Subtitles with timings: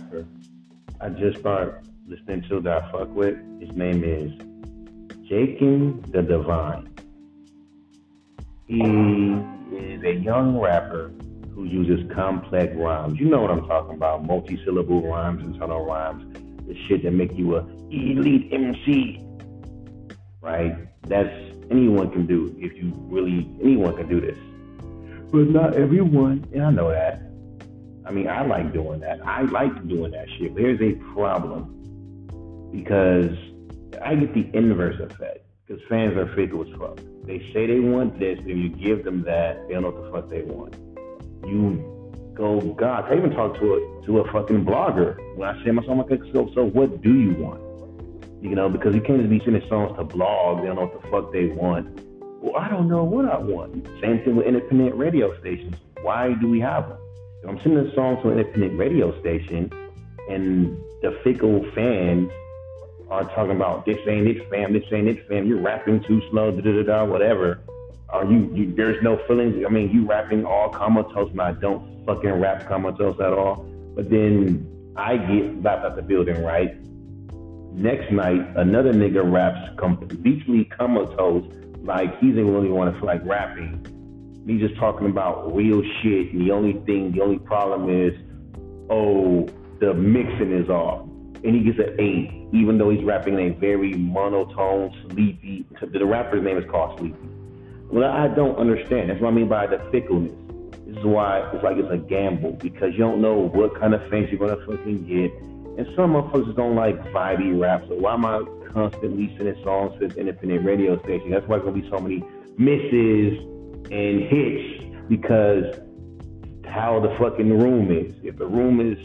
[0.00, 0.26] rapper
[1.00, 1.74] I just started
[2.06, 3.36] listening to that I fuck with.
[3.60, 4.32] His name is
[5.28, 6.88] Jakin the Divine.
[8.66, 11.10] He is a young rapper
[11.54, 13.18] who uses complex rhymes.
[13.18, 14.24] You know what I'm talking about.
[14.24, 16.36] Multi-syllable rhymes, internal rhymes.
[16.66, 19.24] The shit that make you a elite MC.
[20.42, 20.76] Right?
[21.08, 21.34] That's
[21.70, 24.36] anyone can do if you really anyone can do this.
[25.32, 26.46] But not everyone.
[26.52, 27.29] And I know that.
[28.06, 29.24] I mean, I like doing that.
[29.26, 30.54] I like doing that shit.
[30.54, 33.36] But here's a problem because
[34.02, 36.98] I get the inverse effect because fans are fickle as fuck.
[37.24, 40.10] They say they want this, if you give them that, they don't know what the
[40.10, 40.74] fuck they want.
[41.46, 45.70] You go, God, I even talk to a to a fucking blogger when I say
[45.70, 47.60] my song, like, so, so what do you want?
[48.42, 51.02] You know, because you can't just be sending songs to blog, they don't know what
[51.02, 52.00] the fuck they want.
[52.42, 53.86] Well, I don't know what I want.
[54.00, 55.76] Same thing with independent radio stations.
[56.00, 56.98] Why do we have them?
[57.48, 59.70] I'm sending a song to an independent radio station,
[60.28, 62.30] and the fickle fans
[63.10, 65.46] are talking about this ain't it, fam, this ain't it, fam.
[65.46, 67.04] You're rapping too slow, da da da da.
[67.04, 67.60] whatever.
[68.10, 68.74] Are you, you?
[68.74, 69.64] There's no feelings.
[69.66, 73.66] I mean, you rapping all comatose, and I don't fucking rap comatose at all.
[73.94, 76.76] But then I get back at the building, right?
[77.72, 81.50] Next night, another nigga raps completely comatose,
[81.82, 83.86] like he's even really want to like rapping
[84.46, 86.32] me just talking about real shit.
[86.32, 88.12] And the only thing, the only problem is,
[88.88, 89.48] oh,
[89.80, 91.06] the mixing is off.
[91.42, 95.66] And he gets an eight, even though he's rapping in a very monotone, sleepy.
[95.80, 97.16] The rapper's name is called Sleepy.
[97.90, 99.10] Well, I don't understand.
[99.10, 100.32] That's what I mean by the fickleness.
[100.86, 104.00] This is why it's like it's a gamble because you don't know what kind of
[104.10, 105.32] fans you're gonna fucking get.
[105.78, 107.84] And some motherfuckers don't like vibey rap.
[107.88, 111.30] So why am I constantly sending songs to this independent radio station?
[111.30, 112.22] That's why there's gonna be so many
[112.58, 113.38] misses
[113.90, 115.80] and hits because
[116.66, 118.14] how the fucking room is.
[118.22, 118.98] If the room is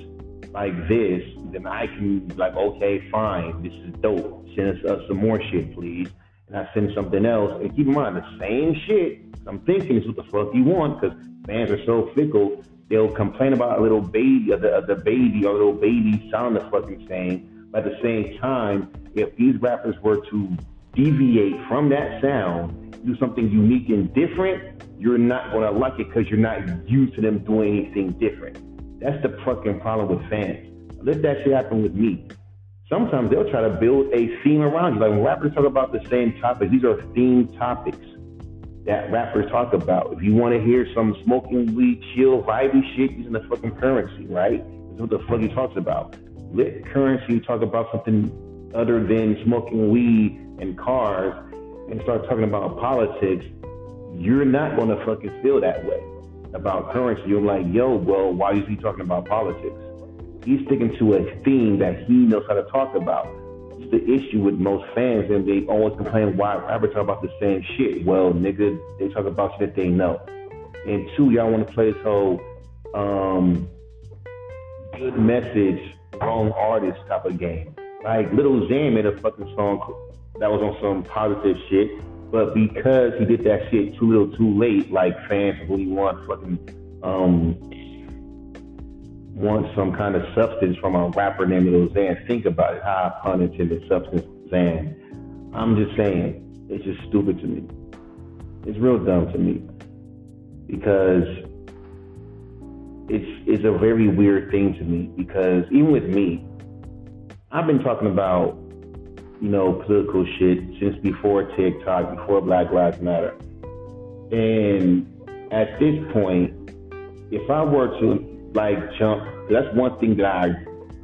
[0.51, 4.45] like this, then I can be like, okay, fine, this is dope.
[4.55, 6.09] Send us, us some more shit, please.
[6.47, 7.51] And I send something else.
[7.61, 10.99] And keep in mind, the same shit I'm thinking is what the fuck you want
[10.99, 12.63] because fans are so fickle.
[12.89, 17.07] They'll complain about a Lil Baby, or the, DaBaby, or Lil Baby sound the fucking
[17.07, 17.67] same.
[17.71, 20.57] But at the same time, if these rappers were to
[20.93, 26.07] deviate from that sound do something unique and different, you're not going to like it
[26.07, 28.57] because you're not used to them doing anything different.
[28.99, 30.71] That's the fucking problem with fans.
[31.03, 32.27] Let that shit happen with me.
[32.89, 34.99] Sometimes they'll try to build a theme around you.
[35.01, 38.05] Like when rappers talk about the same topics, these are theme topics
[38.85, 40.13] that rappers talk about.
[40.13, 44.33] If you want to hear some smoking weed, chill, vibey shit, using the fucking Curren$y,
[44.33, 44.63] right?
[44.89, 46.15] That's what the fuck he talks about.
[46.53, 48.31] Let Curren$y talk about something
[48.73, 51.33] other than smoking weed and cars
[51.89, 53.45] and start talking about politics,
[54.17, 56.01] you're not going to fucking feel that way
[56.53, 57.23] about Curren$y.
[57.27, 59.75] You're like, yo, well, why is he talking about politics?
[60.45, 63.27] He's sticking to a theme that he knows how to talk about.
[63.77, 67.31] It's the issue with most fans, and they always complain why rappers talk about the
[67.39, 68.05] same shit.
[68.05, 70.21] Well, nigga, they talk about shit that they know.
[70.87, 72.39] And two, y'all want to play this whole
[72.93, 73.67] um,
[74.97, 75.81] good message,
[76.21, 77.75] wrong artist type of game.
[78.03, 79.81] Like Lil Xan made a fucking song
[80.39, 81.89] that was on some positive shit.
[82.31, 86.99] But because he did that shit too little too late, like fans really want fucking
[87.03, 87.55] um
[89.35, 92.25] want some kind of substance from a rapper named Lil Xan.
[92.27, 94.95] Think about it, how pun intended substance Xan.
[95.53, 97.67] I'm just saying, it's just stupid to me.
[98.65, 99.61] It's real dumb to me.
[100.67, 101.23] Because
[103.07, 106.43] it's it's a very weird thing to me because even with me,
[107.51, 108.57] I've been talking about
[109.45, 113.37] you know, political shit since before TikTok, before Black Lives Matter.
[114.31, 115.05] And
[115.51, 116.51] at this point,
[117.29, 120.47] if I were to like jump, that's one thing that I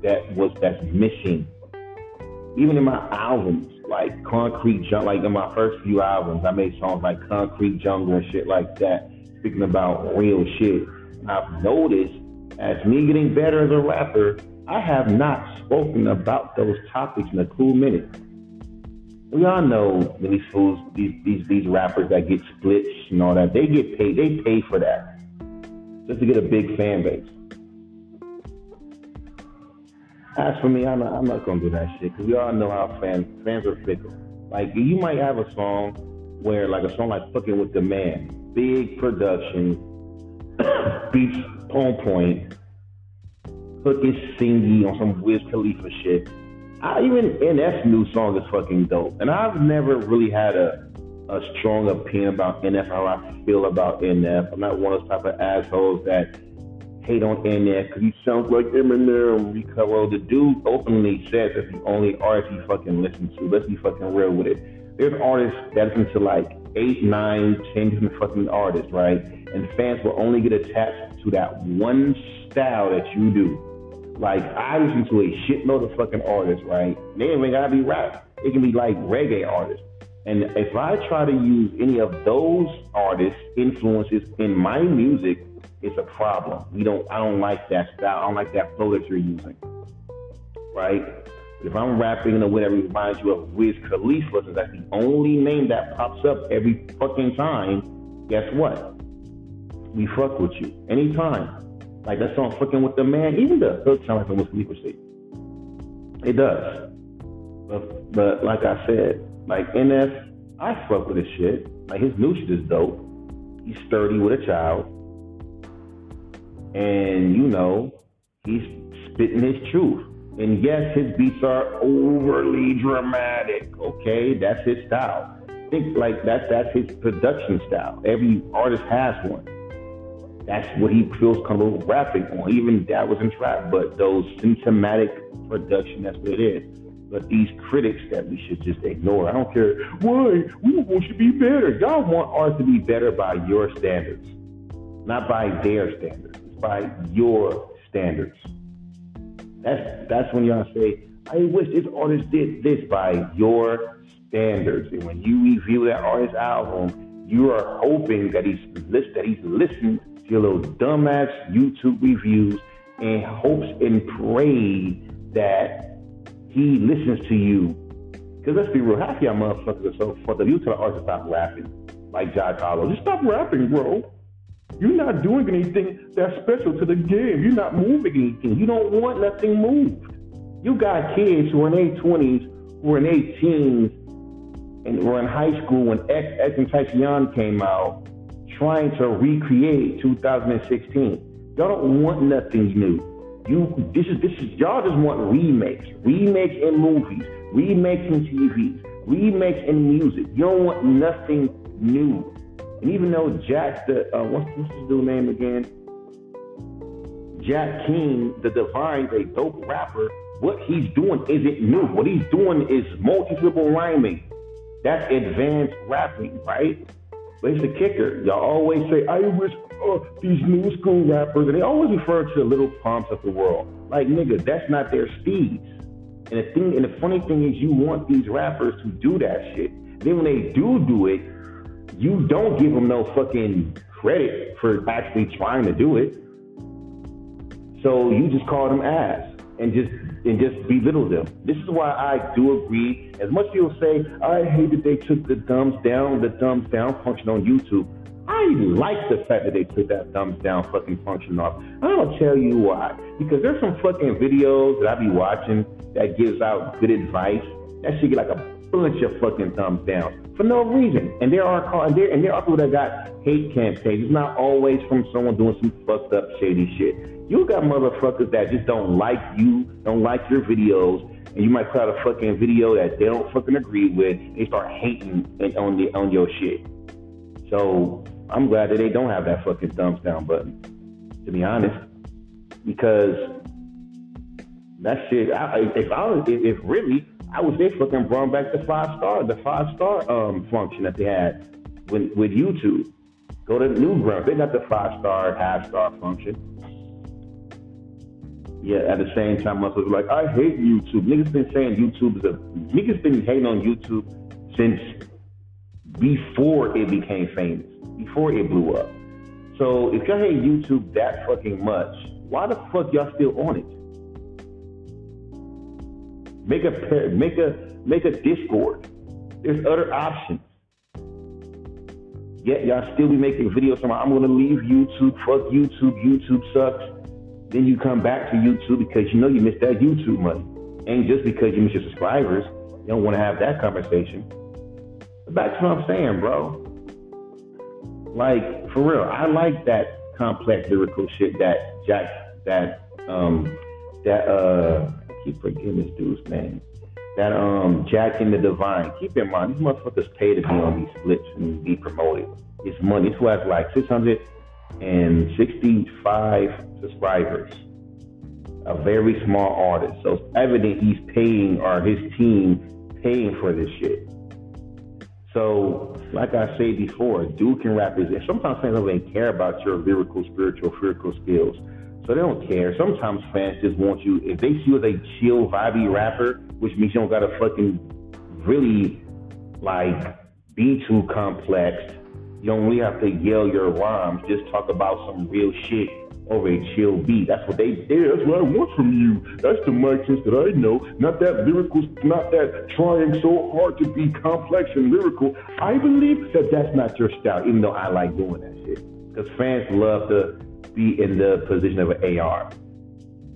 [0.02, 1.48] that was that's missing.
[2.58, 6.80] Even in my albums, like Concrete Jungle, like in my first few albums, I made
[6.80, 10.88] songs like Concrete Jungle and shit like that, speaking about real shit.
[10.88, 12.16] And I've noticed
[12.58, 17.38] as me getting better as a rapper, I have not spoken about those topics in
[17.38, 18.10] a cool minute.
[19.32, 23.54] We all know these fools, these these these rappers that get splits and all that.
[23.54, 24.18] They get paid.
[24.18, 25.18] They pay for that
[26.08, 27.26] just to get a big fan base.
[30.38, 32.70] As for me, I'm not, I'm not gonna do that shit because we all know
[32.70, 34.14] how fans fans are fickle.
[34.50, 35.94] Like you might have a song
[36.42, 39.76] where like a song like "Fucking with the Man," big production,
[41.14, 41.38] beats
[41.70, 42.54] on point,
[43.86, 46.30] hook is singy on some Wiz Khalifa shit.
[46.82, 50.92] I, even NF's new song is fucking dope, and I've never really had a
[51.32, 54.52] a strong opinion about NF how I feel about NF.
[54.52, 56.38] I'm not one of those type of assholes that
[57.04, 59.66] hate on NF because he sounds like Eminem.
[59.76, 63.48] Well, the dude openly says that the only artist he fucking listens to.
[63.48, 64.98] Let's be fucking real with it.
[64.98, 69.24] There's artists that listen to like eight, nine, ten different fucking artists, right?
[69.24, 72.14] And fans will only get attached to that one
[72.52, 73.71] style that you do.
[74.22, 76.96] Like I listen to a shitload of fucking artists, right?
[77.18, 78.28] They ain't gotta be rap.
[78.44, 79.84] It can be like reggae artists.
[80.28, 85.44] And if I try to use any of those artists' influences in my music,
[85.82, 86.64] it's a problem.
[86.72, 87.10] We don't.
[87.10, 88.20] I don't like that style.
[88.20, 89.56] I don't like that flow that you're using.
[90.76, 91.04] Right?
[91.64, 94.86] If I'm rapping in a way that reminds you of Wiz Khalifa, since that's the
[94.92, 99.02] only name that pops up every fucking time, guess what?
[99.96, 101.62] We fuck with you anytime.
[102.06, 104.96] Like that song "Fucking with the Man," even the hook sounds like a Khalifa shit.
[106.24, 106.90] It does.
[107.68, 111.68] But, but like I said, like NF, I fuck with his shit.
[111.90, 113.00] Like his new shit is dope.
[113.66, 114.86] He's sturdy with a child.
[116.74, 117.92] And you know,
[118.46, 118.64] he's
[119.12, 120.06] spitting his truth.
[120.40, 123.78] And yes, his beats are overly dramatic.
[123.78, 125.38] Okay, that's his style.
[125.70, 128.02] Think like that's that's his production style.
[128.06, 129.46] Every artist has one.
[130.46, 132.52] That's what he feels comfortable rapping on.
[132.52, 135.12] Even that was in trap, but those symptomatic
[135.48, 136.78] production, that's what it is.
[137.12, 139.30] But these critics that we should just ignore.
[139.30, 141.78] I don't care why we want you to be better.
[141.78, 144.26] Y'all want art to be better by your standards,
[145.06, 148.38] not by their standards by your standards.
[149.62, 153.98] That's that's when y'all say, I wish this artist did this by your
[154.30, 154.92] standards.
[154.94, 159.40] And when you review that artist's album, you are hoping that he's list that he's
[159.44, 160.00] listened
[160.32, 162.58] your little dumbass YouTube reviews
[163.00, 164.96] and hopes and prays
[165.34, 165.98] that
[166.50, 167.76] he listens to you.
[168.40, 170.48] Because let's be real, half y'all motherfuckers are so fucked up.
[170.48, 172.90] You tell the artist to stop rapping, like Jack Harlow.
[172.90, 174.10] Just stop rapping, bro.
[174.80, 177.44] You're not doing anything that's special to the game.
[177.44, 178.58] You're not moving anything.
[178.58, 180.14] You don't want nothing moved.
[180.64, 183.92] You got kids who are in their 20s, who are in their teens,
[184.86, 188.08] and were in high school when X, X and Tyshawn came out,
[188.62, 191.56] trying to recreate 2016.
[191.58, 193.02] Y'all don't want nothing new.
[193.50, 197.24] You this is this is y'all just want remakes, remakes in movies,
[197.54, 200.28] remakes in TVs, remakes in music.
[200.36, 201.50] You don't want nothing
[201.80, 202.38] new.
[202.84, 205.64] And even though Jack, the uh, what's, what's his new name again?
[207.42, 210.08] Jack King, the Divine, a dope rapper.
[210.40, 211.88] What he's doing isn't new.
[211.88, 214.24] What he's doing is multi-syllable rhyming.
[214.84, 216.88] That's advanced rapping, right?
[217.42, 218.24] But it's the kicker.
[218.24, 222.34] Y'all always say, I wish uh, these new school rappers, and they always refer to
[222.36, 223.68] the Lil Pumps of the world.
[223.90, 225.64] Like, nigga, that's not their steeds.
[226.32, 229.54] And the thing, and the funny thing is, you want these rappers to do that
[229.56, 229.72] shit.
[230.02, 231.22] Then when they do do it,
[231.98, 236.14] you don't give them no fucking credit for actually trying to do it.
[237.84, 239.28] So you just call them ass
[239.60, 239.92] and just
[240.26, 241.26] and just belittle them.
[241.46, 243.12] This is why I do agree.
[243.20, 247.02] As much people say, I hate that they took the thumbs down, the thumbs down
[247.04, 247.88] function on YouTube.
[248.28, 251.62] I like the fact that they took that thumbs down fucking function off.
[251.82, 252.94] I'll tell you why.
[253.20, 255.66] Because there's some fucking videos that I be watching
[255.96, 257.44] that gives out good advice.
[257.82, 261.16] That should get like a bunch of fucking thumbs down for no reason.
[261.22, 264.04] And there are and there and there are people that got hate campaigns.
[264.04, 266.96] It's not always from someone doing some fucked up shady shit.
[267.30, 271.72] You got motherfuckers that just don't like you, don't like your videos, and you might
[271.72, 274.18] put out a fucking video that they don't fucking agree with.
[274.36, 275.26] They start hating
[275.58, 276.66] on the on your shit.
[277.50, 280.62] So I'm glad that they don't have that fucking thumbs down button.
[281.26, 281.78] To be honest,
[282.66, 283.16] because
[284.82, 285.32] that shit.
[285.32, 289.24] I, if I was, if really I wish they fucking brought back the five star,
[289.24, 291.48] the five star um, function that they had
[291.90, 292.92] with, with YouTube.
[293.46, 294.26] Go to Newgrounds.
[294.26, 296.36] They got the five star, half star function.
[298.62, 301.08] Yeah, at the same time, I was like, I hate YouTube.
[301.08, 302.38] Niggas been saying YouTube is a
[302.76, 304.06] niggas been hating on YouTube
[304.56, 304.80] since
[306.00, 307.66] before it became famous,
[307.98, 308.90] before it blew up.
[309.58, 311.96] So if y'all hate YouTube that fucking much,
[312.30, 313.81] why the fuck y'all still on it?
[316.52, 316.72] Make a
[317.14, 317.56] make a
[317.86, 318.86] make a Discord.
[319.42, 320.42] There's other options.
[322.44, 326.84] Yet y'all still be making videos saying I'm gonna leave YouTube, fuck YouTube, YouTube sucks.
[327.54, 330.44] Then you come back to YouTube because you know you missed that YouTube money.
[330.92, 332.44] Ain't just because you miss your subscribers.
[332.82, 334.28] You don't want to have that conversation.
[335.24, 336.60] But back to what I'm saying, bro.
[338.14, 341.56] Like, for real, I like that complex lyrical shit that
[341.88, 342.08] Jack
[342.44, 343.58] that um
[344.04, 344.92] that uh
[345.24, 346.62] keep forgetting this dude's name.
[347.18, 348.92] That um Jack and the Divine.
[349.00, 352.28] Keep in mind, these motherfuckers pay to be on these splits and be promoted.
[352.66, 353.10] It's money.
[353.10, 357.52] This has like 665 subscribers.
[358.66, 360.02] A very small artist.
[360.04, 362.60] So it's evident he's paying or his team
[363.02, 364.08] paying for this shit.
[365.34, 369.30] So, like I said before, Duke can rap is, and sometimes fans don't even care
[369.30, 371.56] about your lyrical, spiritual, physical skills.
[372.06, 372.76] So they don't care.
[372.78, 376.76] Sometimes fans just want you, if they see you as a chill, vibey rapper, which
[376.78, 377.80] means you don't gotta fucking
[378.46, 379.02] really
[379.62, 380.18] like
[380.56, 381.94] be too complex.
[382.42, 384.22] You don't really have to yell your rhymes.
[384.28, 385.90] Just talk about some real shit
[386.30, 387.28] over a chill beat.
[387.28, 388.16] That's what they do.
[388.16, 389.38] That's what I want from you.
[389.38, 390.80] That's the Mike Sense that I know.
[390.98, 395.36] Not that lyrical, not that trying so hard to be complex and lyrical.
[395.60, 399.14] I believe that that's not your style, even though I like doing that shit.
[399.14, 400.40] Because fans love to
[400.74, 402.52] be in the position of an AR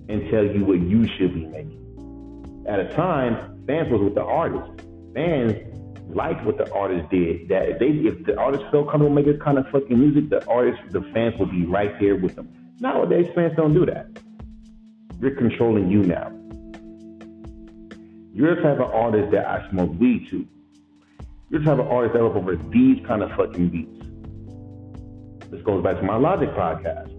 [0.08, 2.64] and tell you what you should be making.
[2.68, 4.82] At a time, fans was with the artist.
[5.14, 5.54] Fans
[6.08, 7.48] liked what the artist did.
[7.48, 10.46] That if they if the artist felt comfortable making this kind of fucking music, the
[10.46, 12.48] artist, the fans would be right there with them.
[12.80, 14.06] Nowadays, fans don't do that.
[15.20, 16.32] You're controlling you now.
[18.32, 20.46] You're the type of artist that I smoke weed to.
[21.48, 24.06] You're the type of artist that up over these kind of fucking beats.
[25.50, 27.15] This goes back to my Logic podcast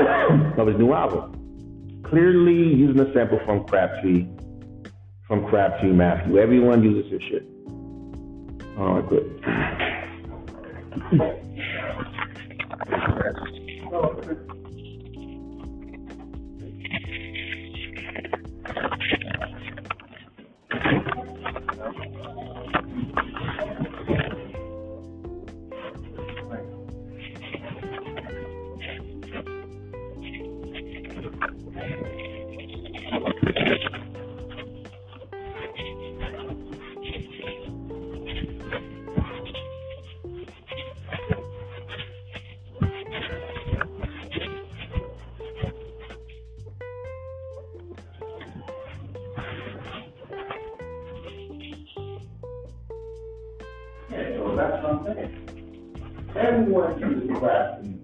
[0.00, 2.02] of his new album.
[2.04, 4.26] Clearly using a sample from Crabtree,
[5.26, 6.38] from Crabtree Matthew.
[6.38, 7.46] Everyone uses this shit.
[8.76, 9.02] Oh, I
[54.60, 55.40] that's what I'm saying.
[56.36, 57.94] Everyone uses Crabtree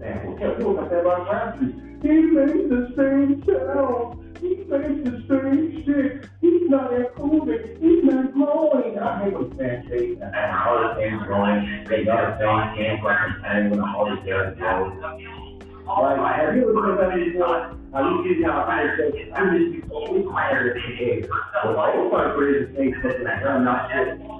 [0.00, 0.38] samples.
[0.40, 1.72] Yeah, people can say about Crabtree.
[2.02, 4.38] He makes the same sound.
[4.40, 6.30] He makes the same shit.
[6.40, 7.76] He's not improving.
[7.80, 8.98] He's not growing.
[8.98, 11.84] I hate when fans say that all the things growing.
[11.88, 14.92] They got a thing, can't fucking hang when all the there goes.
[15.88, 17.74] Like, have you ever done that before?
[17.98, 22.28] You get down here and say, I'm just always tired of the I always want
[22.28, 24.27] to create the same something that I'm not sure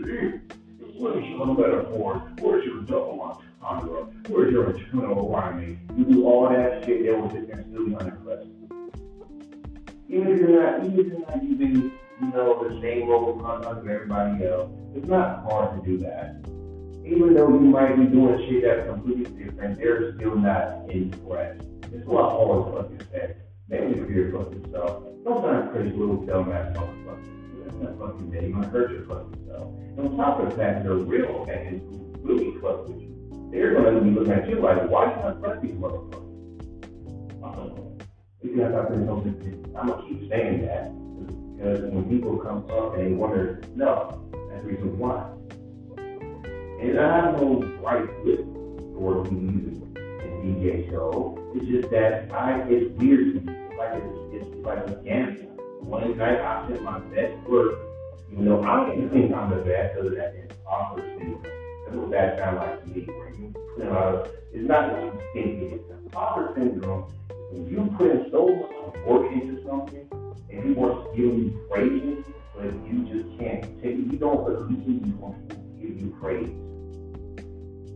[0.00, 2.22] Where's your metaphor?
[2.40, 4.04] Where's your double entendre?
[4.28, 5.80] Where's your internal rhyming?
[5.96, 8.48] You do all that shit that was just still unimpressed.
[10.08, 13.78] Even if you're not, even if you're not using, you know, the same vocal content
[13.78, 16.36] of everybody else, it's not hard to do that.
[17.04, 21.66] Even though you might be doing shit that's completely different, they're still not in impressed.
[21.92, 23.36] It's what I always fucking say.
[23.68, 25.04] Maybe fear fucking self.
[25.24, 27.39] Sometimes crazy little dumbass fucking
[27.80, 28.48] not fucking day.
[28.48, 29.74] Might hurt your fucking self.
[29.96, 33.48] And on top of fact, they're real fans who really fuck with you.
[33.50, 36.20] They're gonna be looking at you like, why you not fuck these motherfuckers?
[38.42, 40.92] Because I've been noticing, I'm gonna keep saying that
[41.56, 45.30] because when people come up and they wonder, no, that's the reason why.
[46.80, 48.40] And I have no right with
[48.94, 51.38] for music and DJ show.
[51.54, 53.52] It's just that I it's weird to me.
[53.52, 55.49] It's like it's, it's like a gamble.
[55.90, 57.74] One night I sent my best work.
[58.30, 61.42] You know, I don't even think I'm the best other than imposter syndrome.
[61.42, 63.06] That's what that sounds like to me.
[63.06, 65.80] Where you put of, it's not what you think it is.
[66.04, 67.12] Imposter syndrome
[67.50, 70.06] when you put in so much work into something
[70.48, 75.06] and people are giving you praise, but you just can't take it, you don't believe
[75.06, 76.48] you want people to give you praise.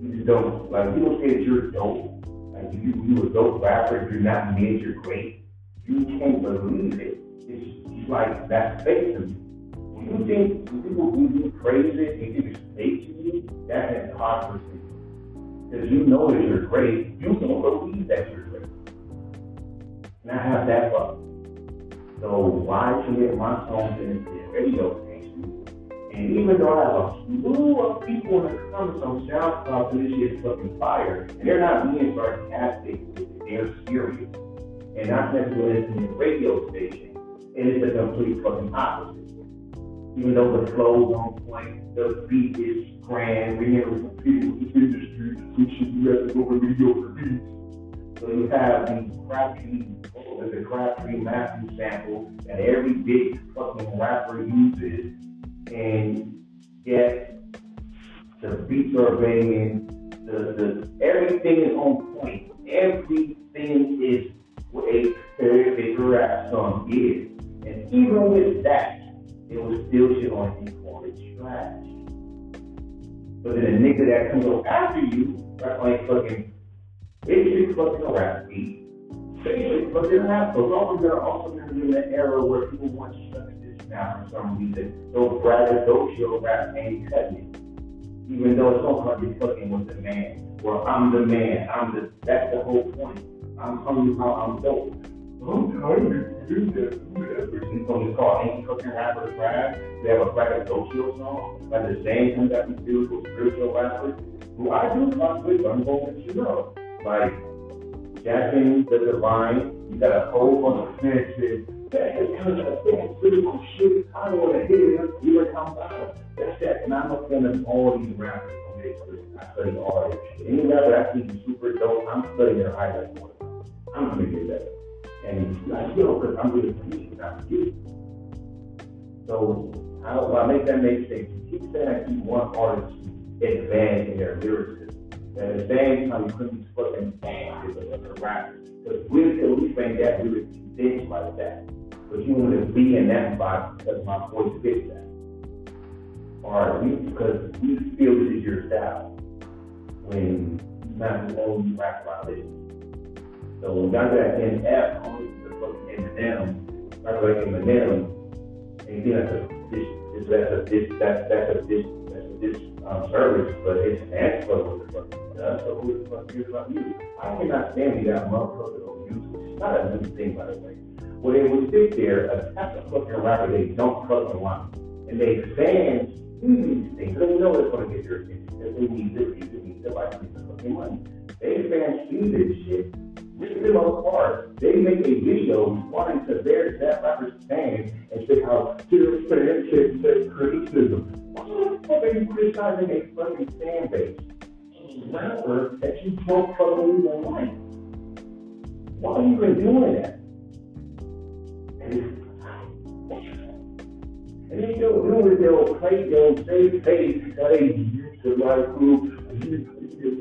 [0.03, 2.27] You just don't like you don't say that you're dope.
[2.27, 5.45] Like if you you a dope rapper, you're not major great,
[5.87, 7.19] you can't believe it.
[7.47, 9.37] It's, it's like that's fake to me.
[9.77, 13.67] When you think when people give you praise it, they think it's fake to you,
[13.69, 14.81] that's hypocrisy.
[15.71, 18.69] Because you know that you're great, you don't believe that you're great.
[20.23, 21.17] And I have that fuck.
[22.21, 25.67] So why submit my songs in the radio station
[26.15, 30.11] And even though I have a slew of people in the comments on SoundCloud this
[30.11, 33.01] shit fucking fire, and they're not being sarcastic,
[33.47, 34.33] they're serious.
[34.97, 37.14] And not necessarily to the radio station,
[37.57, 39.25] and it's a complete fucking opposite.
[40.17, 45.41] Even though the flow's on point, the beat is grand, remember people in the streets,
[45.57, 48.21] we should be at the over mediocre beats.
[48.21, 55.15] So you have these crappy, the crappy Matthew sample that every big fucking rapper uses,
[55.73, 56.45] and
[56.85, 57.41] yet
[58.41, 64.33] the beats are banging, the, the everything is on point, everything is
[64.71, 67.34] what a perfect rap song is,
[67.67, 69.01] and even with that,
[69.49, 71.07] it was still shit on you for
[71.39, 71.85] trash.
[73.43, 76.53] But then a nigga that comes up after you, rap like fucking
[77.27, 78.87] basic fucking rap beat,
[79.45, 80.55] basic fucking rap.
[80.55, 83.61] So long as they're also gonna be in that era where people want to shut
[83.63, 88.33] this down for some reason, those braggadocio rap ain't cutting it.
[88.33, 92.11] Even though all like you're fucking with the man, or I'm the man, I'm the
[92.23, 93.21] that's the whole point.
[93.59, 95.04] I'm you how I'm dope.
[95.47, 96.95] I'm tired to do this.
[96.95, 99.77] It's on this call, ain't fucking rappers rap.
[100.03, 104.21] They have a braggadocio song, like the same thing that we do with spiritual rappers.
[104.57, 106.75] Who I do fuck with, I'm going to let you know
[107.05, 107.33] like
[108.25, 109.73] jacking the divine.
[109.91, 111.67] You got a whole bunch of fancy.
[111.91, 114.09] That is kind of that physical shit.
[114.15, 115.11] I don't want to hear it.
[115.23, 116.17] You would come out.
[116.37, 116.85] That's that.
[116.85, 118.51] And I'm a fan of all these rappers.
[118.79, 118.95] Okay,
[119.39, 120.47] I study all this shit.
[120.49, 123.65] Any rapper I is super dope, I'm studying their the time.
[123.95, 124.74] I'm gonna get better.
[125.25, 127.75] And I feel because I'm really pleased not you.
[129.27, 129.73] So
[130.05, 131.31] how do I make that make sense?
[131.31, 132.95] You keep saying I keep one artist
[133.41, 134.85] to advance in their lyricism.
[135.35, 138.53] The same time, you couldn't fucking dance with another rapper.
[138.85, 141.67] Because we at least ain't that we would dance like that.
[142.11, 145.05] But you want to be in that box because my voice fits that.
[146.43, 149.17] Or because you feel this is your style.
[150.05, 150.61] When
[150.97, 152.47] not only rap about this.
[153.65, 158.13] So when got that NF on the fucking Eminem, not like Eminem,
[158.85, 159.89] and you that's a dish,
[160.29, 164.53] that's a dish, that's, that's a dish, that's a dish um, service, but it's answer
[164.53, 166.93] with the fucking uh, so who the fuck cares about music?
[167.23, 169.41] I cannot stand you that motherfucker on music.
[169.49, 170.77] It's not a new thing, by the way.
[171.25, 174.77] Well, they would sit there, attack a fucking rapper they don't fucking want.
[175.09, 176.13] And they fans
[176.45, 177.17] these things.
[177.17, 178.45] They know it's going to get your attention.
[178.45, 181.01] Because they need this, they need that, like, the fucking money.
[181.41, 183.04] They fans do this shit.
[183.37, 184.57] Rip them apart.
[184.61, 190.03] They make a video responding to their that rapper's fans and say how fans should
[190.03, 191.11] say criticism.
[191.33, 194.21] Why the fuck are you criticizing a fucking fan base?
[195.15, 197.55] rapper that you don't fucking even like.
[199.01, 200.19] Why are you even doing that?
[204.51, 209.19] And then they'll do it, they'll play, they'll say, hey, hey, you to like who,
[209.43, 209.69] you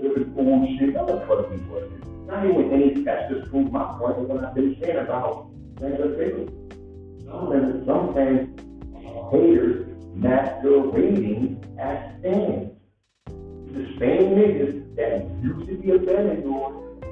[0.02, 0.98] living bullshit.
[0.98, 2.03] I'm not fucking bullshit.
[2.34, 6.50] Not even any, that's just prove my point of what I've been saying about transgression.
[7.28, 8.60] Sometimes, sometimes
[9.32, 12.72] haters masquerading as fans
[13.68, 16.00] the same niggas that used to be a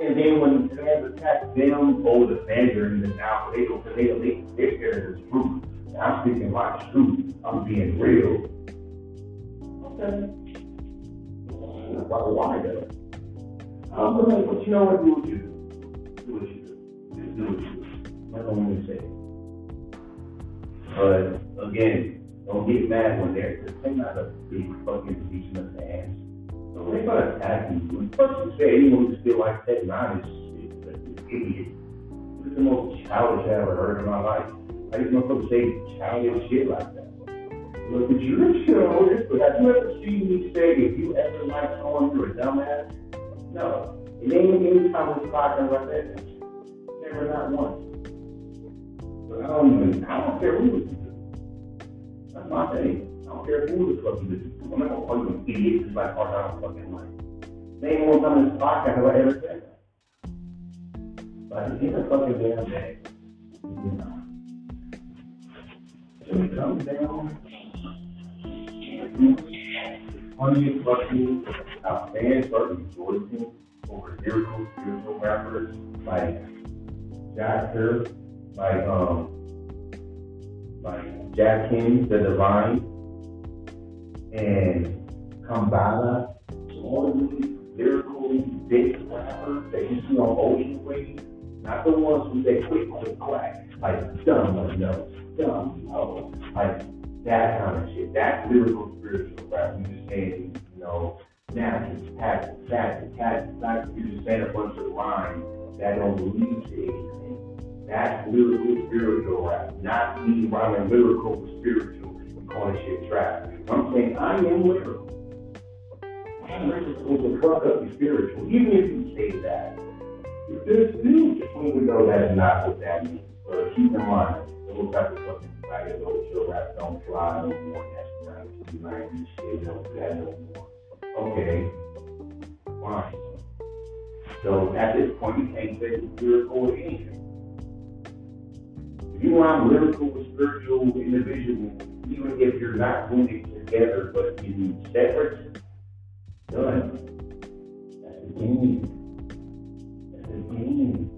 [0.00, 3.84] And then when fans attack them or the fans are in the now, they don't,
[3.84, 5.62] they they, they're scared of the truth.
[6.00, 7.34] I'm speaking my truth.
[7.44, 8.48] I'm being real.
[9.84, 10.32] Okay.
[12.08, 12.88] Why, why though?
[13.94, 15.04] Um, but, but you know what?
[15.04, 15.48] Do what you do.
[16.24, 16.72] Do what you do.
[17.16, 17.80] Just do what you do.
[18.32, 19.00] That's all I'm going to say.
[20.96, 25.78] But again, don't get mad when they're, they're not a big fucking teaching of the
[25.78, 26.29] fans.
[26.74, 27.78] So they're gonna attack you.
[27.96, 31.68] When first you say anyone who still like Tech N9ne is, is, is an idiot.
[32.46, 34.46] Is the most childish I ever heard in my life.
[34.92, 37.10] I just motherfuckers say childish shit like that.
[37.90, 39.00] Look at you, show
[39.40, 42.92] have you ever seen me say if you ever like someone, you're a dumbass?
[43.52, 43.96] No.
[44.22, 46.22] It ain't any time we talking about that.
[47.02, 47.86] Never not once.
[49.28, 52.34] But I don't even, I don't care who it.
[52.34, 53.09] That's my thing.
[53.30, 54.64] I don't care who the fuck you to.
[54.64, 57.06] I'm not gonna call you an idiot because I part out fucking life.
[57.80, 59.78] Name one time in this podcast have I ever said that.
[61.48, 62.98] But at the end of fucking damn day,
[63.62, 64.16] you know.
[66.26, 67.38] When it comes down,
[70.36, 71.46] funny fucking,
[71.84, 73.52] I how fans start rejoicing
[73.88, 76.42] over lyrical, spiritual rappers like
[77.36, 77.74] Jack
[78.56, 79.30] like um,
[80.82, 82.89] like Jack King, the Divine,
[84.32, 84.86] and
[85.48, 86.34] Kambala.
[86.68, 88.38] These lyrical
[88.68, 91.20] big rappers that you see on Ocean Wave,
[91.62, 96.80] not the ones who say quick, quick, quack, like dumb, no, dumb, no, like
[97.24, 98.12] that kind of shit.
[98.14, 99.76] That's lyrical, spiritual rap.
[99.78, 101.20] You just saying, you know,
[101.52, 103.88] natural, cat, cat, cat, cat.
[103.96, 107.86] You just saying a bunch of rhymes that don't lead to anything.
[107.86, 109.74] That's lyrical, spiritual rap.
[109.82, 113.50] Not me rhyming lyrical with spiritual and calling shit trap.
[113.70, 115.00] I'm saying I am.
[116.50, 118.48] I'm lyrical to fuck up the spiritual.
[118.48, 119.78] Even if you say that,
[120.66, 123.20] there's still just we know that's not what that means.
[123.46, 127.48] But keep in mind, those type of fucking like those chill rap don't fly no
[127.48, 127.86] more.
[127.94, 130.66] That's not you might be shit don't do that no more.
[131.18, 131.70] Okay.
[132.82, 133.14] Fine.
[134.42, 137.16] So at this point you can't say it's lyrical or anything.
[139.14, 145.58] If you want lyrical spiritual individual, even if you're not it together but in separate,
[146.48, 146.90] done.
[148.02, 148.82] That's the game.
[150.12, 151.16] That's the game.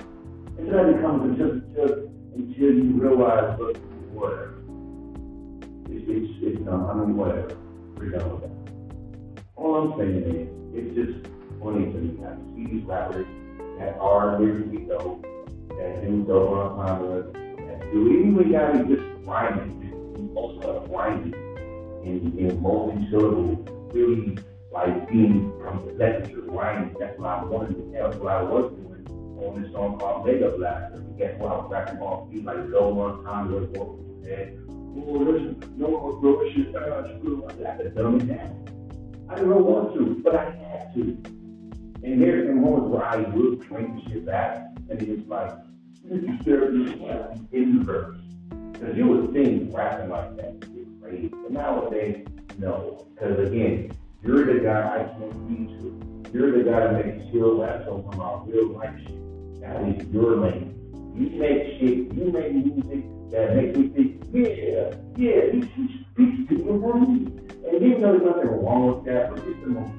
[0.58, 3.76] Until that becomes until, until, until you realize, what
[4.12, 4.58] whatever.
[5.88, 7.56] It's, it's, it's not, I mean, whatever.
[7.96, 9.44] We're done with that.
[9.56, 11.26] All I'm saying is, it's just
[11.60, 12.24] funny to me.
[12.24, 13.26] I these rappers
[13.78, 17.32] that are lyrically dope, that do dope on time,
[17.66, 19.91] that do even when y'all just just
[20.34, 21.34] also rhyming
[22.04, 24.38] in, in multi-syllable, really
[24.72, 26.94] like being complex to rhyming.
[26.98, 30.26] That's what I wanted to tell, that's what I was doing on this song called
[30.26, 31.04] Makeup Blaster.
[31.18, 31.52] Guess what?
[31.52, 34.58] I was rapping off beat like no one time what we said.
[34.68, 36.80] Oh, listen, no bro, shit, uh.
[36.80, 39.26] I had to dumb it down.
[39.28, 41.00] I didn't want to, but I had to.
[42.04, 45.50] And there's some moments where I would bring shit back, and it's like,
[46.04, 46.24] this
[47.52, 48.18] in the verse.
[48.82, 51.28] Because you would think rapping like that is crazy.
[51.28, 52.26] But nowadays,
[52.58, 53.06] no.
[53.14, 56.32] Because again, you're the guy I can't be to.
[56.32, 59.60] You're the guy that makes chill rap songs about real life shit.
[59.60, 60.74] That is your lane.
[61.16, 65.64] You make shit, you make music that makes me think, yeah, yeah, this
[66.10, 67.30] speaks to me.
[67.64, 69.92] And even though there's nothing wrong with that, but it's the most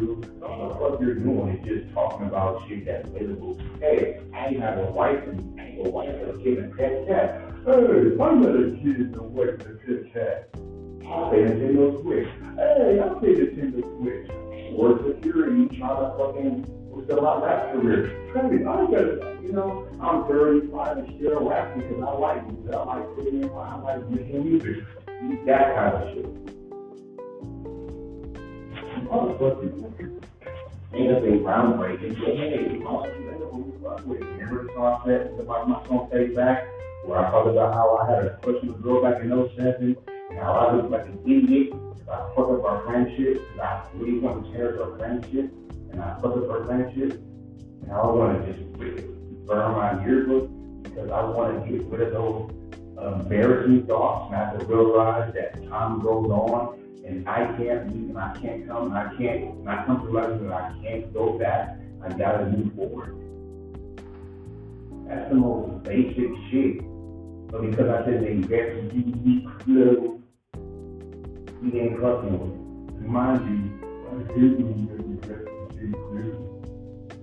[0.00, 0.42] to do.
[0.42, 3.58] All the fuck you're doing is just talking about shit that's visible.
[3.80, 7.52] Hey, I have a wife and a wife and a kid and a pet cat.
[7.66, 10.48] Hey, I met a kid and a wife and a pet cat.
[10.54, 12.28] I say Nintendo Switch.
[12.56, 14.30] Hey, I say Nintendo Switch.
[14.72, 18.08] Word security, trying to fucking still my rap career.
[18.32, 22.74] Hey, I got you know, I'm 35 and still rap because I like it.
[22.74, 24.84] I like in I like making music.
[25.46, 26.59] That kind of shit.
[29.10, 30.22] Motherfucker.
[30.94, 32.16] Ain't nothing groundbreaking.
[32.16, 33.06] Hey, the song
[34.86, 36.68] I said about my song Take Back?
[37.04, 39.96] Where I talked about how I had a crush on a girl back in 07
[40.06, 43.82] and how I looked like an idiot because I fucked up our friendship because I
[43.94, 45.50] really wanted to cherish our friendship
[45.90, 47.20] and I fucked up our friendship.
[47.82, 48.62] And I want to just
[49.46, 50.48] burn my yearbook
[50.84, 52.48] because I want to get rid of those
[53.20, 56.79] embarrassing thoughts and I have to realize that time goes on
[57.10, 60.06] and I can't leave and I can't come and I can't, and I come to
[60.06, 61.76] realize that I can't go back.
[62.02, 63.16] I gotta move forward.
[65.08, 66.78] That's the most basic shit.
[67.50, 68.34] But because I said they
[68.94, 70.22] unique little,
[71.62, 73.02] he ain't fucking with it.
[73.02, 74.60] Remind you, I did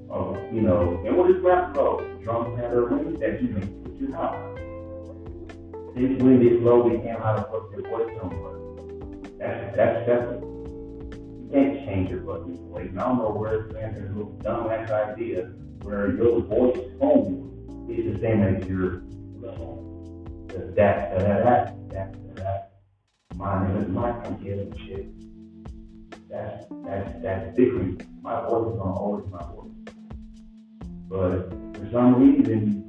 [0.09, 2.01] Oh, you know, and what is rap called?
[2.23, 4.55] Drums have a ring that you make with your mouth.
[5.95, 8.66] This wind is low, we can't how to put your voice somewhere.
[9.39, 10.41] That's that's separate.
[10.41, 12.87] You can't change your fucking voice.
[12.89, 15.51] And I don't know where it's been this little dumbass idea
[15.83, 19.01] where your voice tone is the same as your
[19.41, 20.47] song.
[20.47, 22.71] That that that that that
[23.35, 25.07] my name is I'm getting shit.
[26.29, 28.03] That's that's that's different.
[28.23, 29.71] My voice is gonna always my voice.
[31.09, 32.86] But for some reason,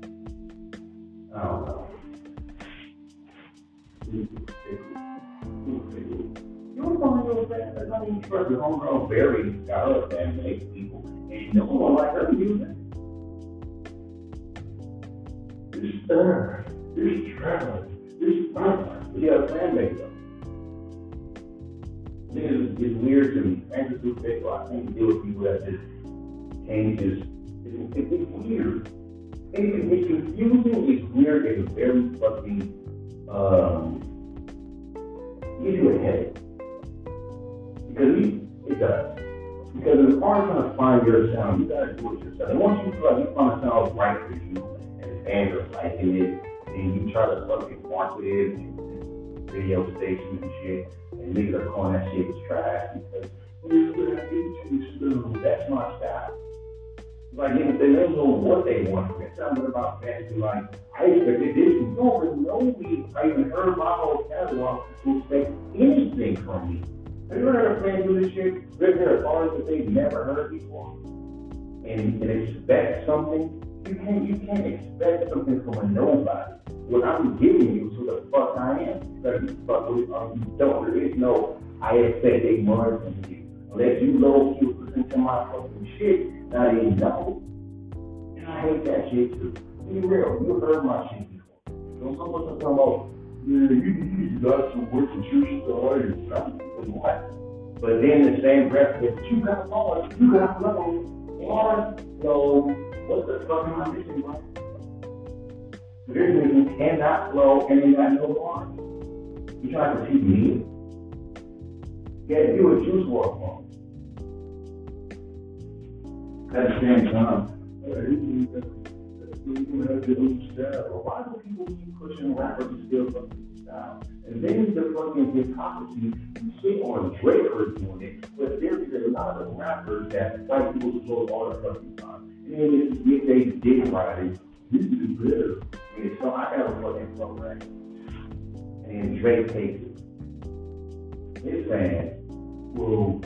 [8.01, 12.31] mean, for the homegrown berry got up and make people, and no one like her
[12.33, 12.69] music.
[15.73, 17.87] This stir, this travel,
[18.21, 19.13] this fun.
[19.15, 20.09] We have a fan base though.
[22.35, 23.63] It's, it's weird to me.
[23.75, 24.45] Are too big.
[24.45, 25.83] I can't deal with people that just
[26.67, 27.25] changes.
[27.65, 28.89] It's, it's, it's weird.
[29.53, 30.89] It, it, it's confusing.
[30.93, 31.47] It's weird.
[31.47, 32.75] It's very fucking.
[33.31, 34.01] Um,
[35.63, 36.37] gives you a headache.
[37.99, 39.19] Because we, it does.
[39.75, 41.63] Because it's hard trying to find your sound.
[41.63, 42.51] You gotta do it yourself.
[42.51, 44.55] And once you feel like you find a sound right for you,
[45.03, 50.43] and fans are liking it, and you try to fucking market it, and radio stations
[50.43, 53.31] and shit, and niggas are calling that shit trash because
[55.43, 56.39] that's my style.
[57.33, 59.21] Like niggas, they don't know what they want.
[59.23, 60.37] It's something about fantasy.
[60.37, 60.63] Like
[60.97, 61.75] I expected this.
[61.83, 63.07] You don't know me.
[63.17, 66.98] I even heard my whole catalog to expect anything from me.
[67.29, 68.55] Have you ever heard a fan do this shit?
[68.55, 70.97] You ever heard artists that they've never heard before?
[71.85, 73.63] And, and expect something?
[73.87, 76.53] You can't you can't expect something from a nobody.
[76.89, 79.23] What I'm giving you is the fuck I am.
[79.23, 80.87] You fuck with um, you don't.
[80.87, 83.45] There is no I expect a money from you.
[83.73, 87.43] Unless you low key listen to my fucking shit, now they know.
[88.39, 89.53] And I hate that shit too.
[89.87, 91.61] Be real, you heard my shit before.
[92.01, 93.11] So someone's talking about,
[93.47, 96.68] yeah, you, you got some work with your style.
[96.79, 97.81] And what?
[97.81, 101.07] But then the same breath, if you got flowers, you got flowers.
[101.41, 102.75] Or, so,
[103.07, 104.43] what's the fucking audition like?
[106.09, 108.69] There's niggas cannot flow and they got no bars.
[109.63, 110.65] You trying to teach me?
[112.29, 113.65] Yeah, you a Juice WRLD on.
[116.57, 117.59] At the same time,
[120.09, 120.19] you.
[121.05, 124.03] Why do people keep pushing rappers to steal fucking style?
[124.27, 129.11] And then the fucking hypocrisy, you see on Drake for doing it, but there's a
[129.11, 132.29] lot of rappers that white people control all the fucking time.
[132.47, 134.33] And then if, they did right,
[134.71, 135.63] this is better.
[135.97, 137.63] And so I have a fucking right.
[138.87, 139.99] And Drake takes it.
[141.45, 142.15] He's saying,
[142.75, 143.21] well,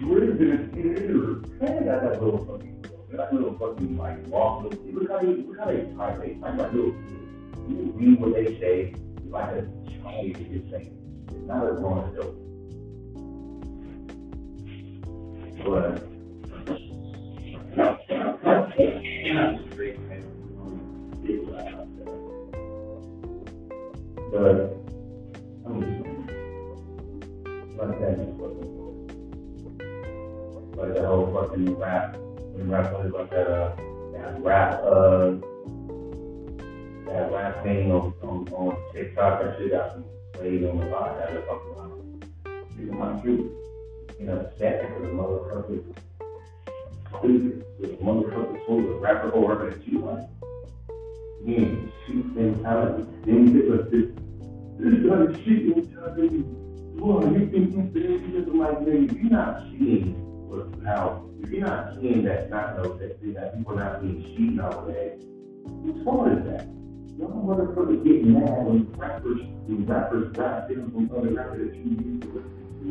[0.00, 1.42] Drake didn't hear.
[1.60, 2.74] Man, got that little fucking
[3.16, 6.20] that little fucking like little Look how they look how they type.
[6.20, 6.94] They type like little.
[7.68, 9.03] You read what they say, it's
[9.34, 9.62] like a
[10.00, 10.96] child is saying.
[11.28, 12.36] It's not a grown adult.
[15.64, 16.06] But
[24.30, 24.56] but
[25.66, 26.04] I'm just
[27.76, 28.70] like that is fucking
[30.76, 33.74] like that whole fucking rap when rap was about that uh
[34.12, 35.32] that rap uh
[37.14, 39.98] that rap thing on on, on TikTok that shit got
[40.32, 43.52] played on the lot that was fucking like people might shoot
[44.18, 45.84] you know upset because the motherfucker
[47.18, 50.26] stupid the motherfucker told the rapper over at you like
[51.44, 51.64] yeah
[52.04, 54.10] shoot mentality then you get this.
[54.76, 56.42] This kind of shit mentality
[56.98, 60.20] boy you think you think you just like nigga you're not seeing
[60.84, 65.20] now, if you're not seeing that, not know that, that people not being cheated nowadays,
[65.82, 66.68] whose fault is that?
[67.16, 71.90] Y'all motherfuckers get mad when rappers, when rappers rap different from other rappers that you
[71.90, 72.86] used to listen to.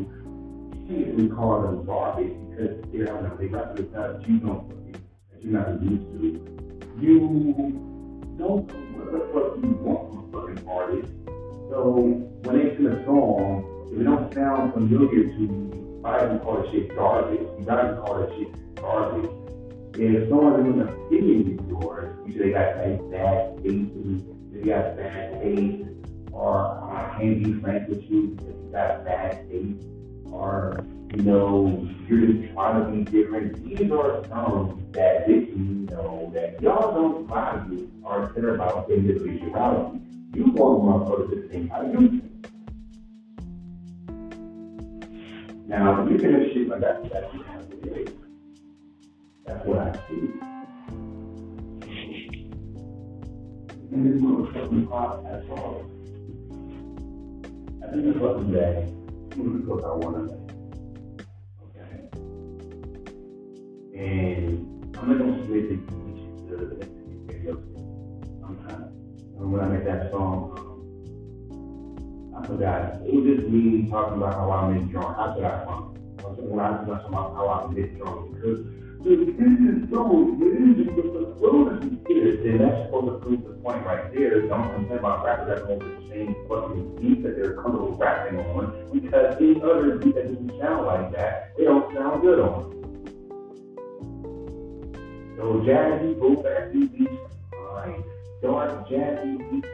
[0.80, 4.38] You can't really call them garbage because they're not a big rapper uh, that you
[4.38, 4.68] don't
[5.30, 6.96] that you're not used to.
[6.98, 8.64] You don't know
[8.96, 11.12] what the fuck you want from a fucking artist.
[11.68, 11.92] So
[12.44, 16.62] when they sing a song, if it don't sound familiar to you, I even call
[16.62, 17.40] that shit garbage.
[17.58, 19.43] You gotta call that shit garbage.
[19.96, 23.90] If someone's in opinion of yours, you say they got like bad taste,
[24.52, 25.88] they got bad taste,
[26.32, 29.86] or uh, I can't be frank with you because you got bad taste,
[30.32, 33.64] or you know, you're just trying to be different.
[33.64, 40.00] These are some that this you know that y'all don't value or care about individuality.
[40.34, 42.20] You want motherfuckers to think how you.
[45.68, 47.46] Now, you can shit like that, that's what
[47.84, 48.23] it is.
[49.46, 50.32] That's what I see.
[53.92, 55.84] And this motherfucking pop, that's all.
[57.82, 58.90] I think it's what today,
[59.28, 60.34] because I want to
[61.62, 62.08] Okay.
[63.94, 66.88] And I'm not going to say that you should do it
[67.26, 67.54] video.
[68.44, 68.88] I'm kind of,
[69.36, 70.40] when I make that song,
[72.34, 72.94] I forgot.
[73.06, 75.18] It was just me talking about how I make drunk.
[75.18, 75.98] I said I funk.
[76.38, 78.73] When I was talking about how I make drunk.
[79.04, 83.84] This is so, it is just the is, and that's supposed to prove the point
[83.84, 84.40] right there.
[84.40, 88.72] Don't complain about rappers that go the same fucking beat that they're comfortable rapping on.
[88.94, 92.72] Because these other beats that doesn't sound like that, they don't sound good on.
[95.36, 97.12] So jazzy, boom, bassy beats,
[97.50, 98.04] fine.
[98.40, 99.68] Dark jazzy beats,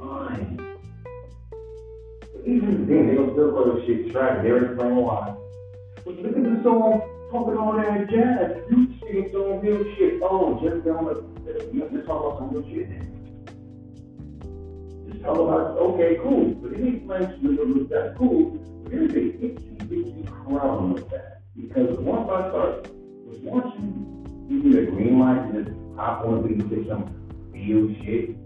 [0.00, 0.58] fine
[2.44, 4.42] even then, they don't still call this shit trash.
[4.42, 5.36] They already playing why.
[6.04, 8.62] But look at the song talking all that jazz.
[8.70, 10.20] You singing some real shit.
[10.22, 11.24] Oh, just down the,
[11.72, 13.08] let's talk about some real shit then.
[15.10, 16.52] Just talk about, okay, cool.
[16.60, 18.50] But any French rhythm, that's cool.
[18.84, 21.40] But there's a itchy, itchy crown with that.
[21.56, 22.88] Because once I start
[23.40, 27.08] watching, give me the green light and just hop on and say some
[27.50, 28.36] real shit.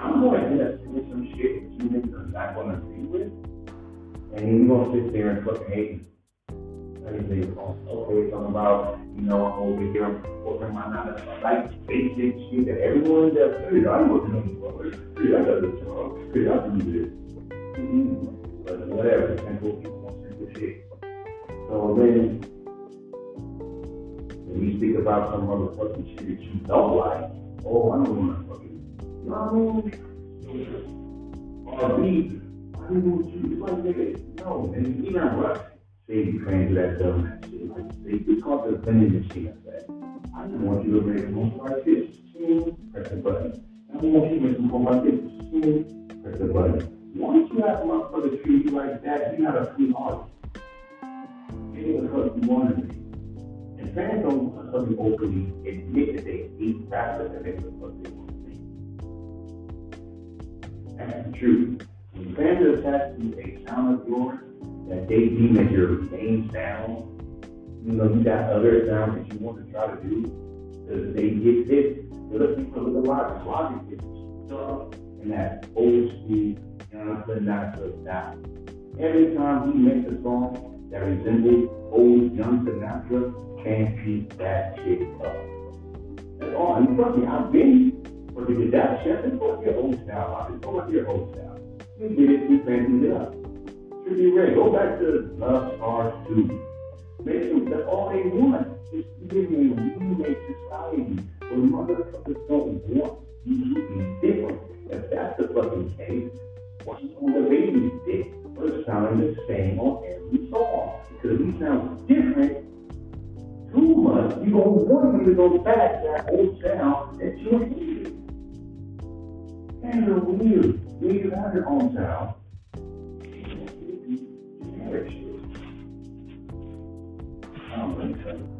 [0.00, 2.76] I'm going to end up saying some shit that you niggas are not going to
[2.76, 3.30] agree with.
[4.34, 6.09] And then you're going to sit there and fucking hate
[7.06, 7.56] everything.
[7.58, 12.80] Okay, talking about, you know, over here, I'm working my nine like basic shit that
[12.80, 13.52] everyone does.
[13.70, 14.42] Hey, I'm working on
[14.82, 14.94] this.
[15.16, 16.06] Hey, I got this job.
[16.32, 17.08] Hey, I do this.
[17.78, 18.64] Mm-hmm.
[18.64, 20.74] But whatever, simple people want simple shit.
[21.68, 22.20] So then,
[24.46, 27.24] when we speak about some motherfucking shit that you don't like,
[27.64, 28.76] oh, I don't want to fucking,
[29.24, 30.80] you know what I mean?
[31.66, 32.04] Or B,
[32.74, 34.06] I didn't want you, it's like, nigga,
[34.40, 35.69] no, and even Russ, say
[36.10, 37.38] do that dumb
[38.04, 39.88] they, it's called the vending machine effect.
[40.36, 42.08] I don't want you to make a move like this,
[42.92, 43.64] press the button.
[43.90, 45.20] I don't want you to make a move like this,
[46.22, 47.12] press the button.
[47.14, 49.94] Once you have a motherfucker treat you like that, you got a free.
[51.74, 52.94] It is what you want to be.
[53.80, 58.28] And fans don't suddenly openly admit that they hate rappers and they what they want
[58.28, 58.54] to be.
[60.96, 61.86] That's the truth.
[62.12, 64.49] When fans are attached to a sound of yours
[64.90, 67.06] that they deem as your main sound,
[67.86, 70.22] you know, you got other sounds that you want to try to do,
[70.84, 72.04] because they get this.
[72.30, 73.46] Because people look at Logic.
[73.46, 74.00] Logic is
[74.46, 76.58] stuck in that old school
[76.92, 78.38] Young Sinatra style.
[78.98, 85.02] Every time he makes a song that resembles old Young Sinatra, can't keep that shit
[85.22, 85.36] up.
[86.40, 86.76] That's all.
[86.76, 90.34] And trust me, I've been for the that chef and fuck your old style.
[90.34, 91.58] I just go with your old style.
[91.98, 93.39] We did it, we fancy it up.
[94.10, 94.56] Should be ready.
[94.56, 96.66] Go back to Love Stars 2.
[97.22, 98.66] Make them, that's all they want.
[98.92, 103.52] Is to give me a remake society where motherfuckers don't want mm-hmm.
[103.52, 104.60] you to be different.
[104.90, 106.28] If that's the fucking case,
[106.82, 108.32] what's on DaBaby's dick?
[108.46, 111.04] We're sounding the same on every song.
[111.22, 112.66] Because we sound different
[113.72, 117.58] too much, you don't want me to go back to that old sound that you
[117.60, 118.06] hated.
[119.84, 120.80] And you're weird.
[121.00, 122.34] You have your own sound.
[124.92, 124.96] I
[127.76, 128.59] don't think so.